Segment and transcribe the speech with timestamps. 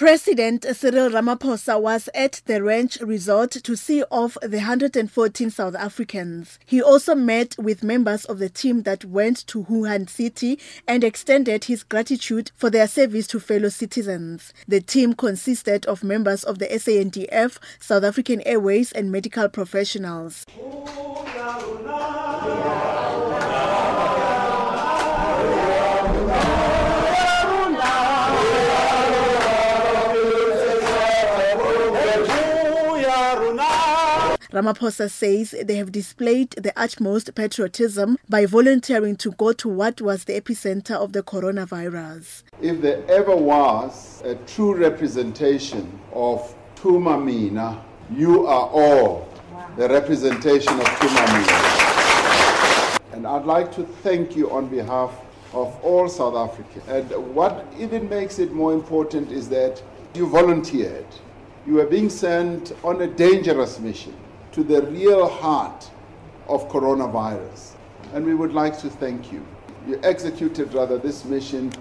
[0.00, 6.58] President Cyril Ramaphosa was at the ranch resort to see off the 114 South Africans.
[6.64, 10.58] He also met with members of the team that went to Wuhan City
[10.88, 14.54] and extended his gratitude for their service to fellow citizens.
[14.66, 20.46] The team consisted of members of the SANDF, South African Airways, and medical professionals.
[34.52, 40.24] Ramaphosa says they have displayed the utmost patriotism by volunteering to go to what was
[40.24, 42.42] the epicenter of the coronavirus.
[42.60, 47.80] If there ever was a true representation of Thuma Mina,
[48.12, 49.28] you are all
[49.76, 52.98] the representation of Thuma Mina.
[53.12, 55.12] And I'd like to thank you on behalf
[55.52, 56.88] of all South Africans.
[56.88, 59.80] And what even makes it more important is that
[60.14, 61.06] you volunteered.
[61.68, 64.16] You were being sent on a dangerous mission
[64.52, 65.90] to the real heart
[66.48, 67.74] of coronavirus.
[68.12, 69.46] And we would like to thank you.
[69.86, 71.72] You executed rather this mission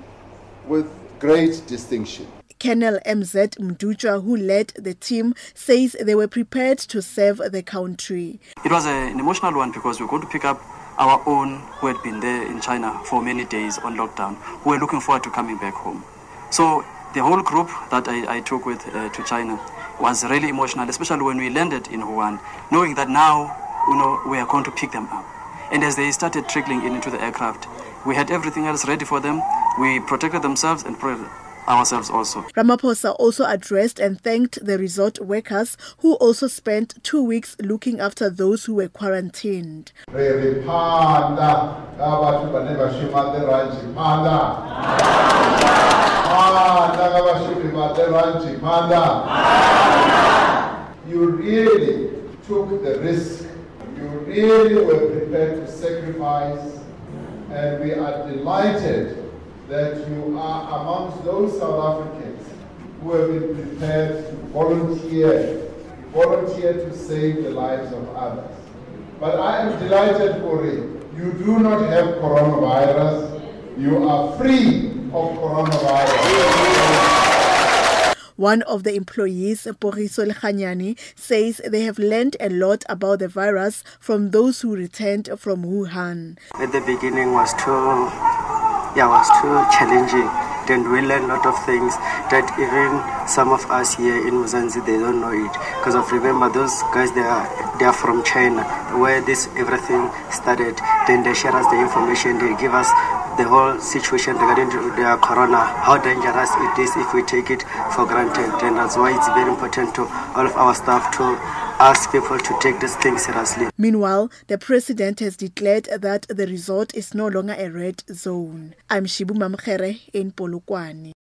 [0.68, 0.88] with
[1.20, 2.28] great distinction.
[2.60, 8.40] Colonel MZ Mduja, who led the team, says they were prepared to serve the country.
[8.66, 10.62] It was a, an emotional one because we we're going to pick up
[10.98, 14.78] our own who had been there in China for many days on lockdown, who were
[14.78, 16.04] looking forward to coming back home.
[16.52, 19.60] So the whole group that I, I took with uh, to China
[20.00, 22.40] was really emotional, especially when we landed in Wuhan,
[22.72, 23.56] knowing that now
[23.90, 25.26] you know, we are going to pick them up.
[25.72, 27.68] And as they started trickling in into the aircraft,
[28.06, 29.42] we had everything else ready for them.
[29.80, 30.98] We protected themselves and
[31.70, 32.42] ourselves also.
[32.58, 38.30] Ramaphosa also addressed and thanked the resort workers who also spent two weeks looking after
[38.30, 39.92] those who were quarantined.
[51.08, 52.10] You really
[52.48, 53.46] took the risk.
[53.96, 56.80] You really were prepared to sacrifice.
[57.52, 59.29] And we are delighted
[59.70, 62.42] that you are amongst those South Africans
[63.02, 65.70] who have been prepared to volunteer,
[66.12, 68.56] volunteer to save the lives of others.
[69.20, 70.76] But I am delighted, Uri,
[71.16, 73.42] you do not have coronavirus.
[73.78, 76.70] You are free of coronavirus.
[78.38, 83.84] One of the employees, Poriso Lechanyani, says they have learned a lot about the virus
[84.00, 86.38] from those who returned from Wuhan.
[86.58, 88.39] At the beginning was too,
[88.96, 90.30] yeah, it was too challenging.
[90.70, 91.98] Then we learned a lot of things
[92.30, 95.54] that even some of us here in Mzansi, they don't know it.
[95.82, 97.46] Because of remember, those guys, they are,
[97.80, 98.62] they are from China,
[99.02, 100.78] where this everything started.
[101.08, 102.90] Then they share us the information, they give us
[103.42, 107.64] the whole situation regarding the corona, how dangerous it is if we take it
[107.96, 108.54] for granted.
[108.62, 110.06] And that's why it's very important to
[110.38, 111.34] all of our staff to
[111.80, 113.68] ask people to take this thing seriously.
[113.78, 118.76] Meanwhile, the president has declared that the resort is no longer a red zone.
[118.90, 121.14] I'm Shibu Mamkhere in Polokwane.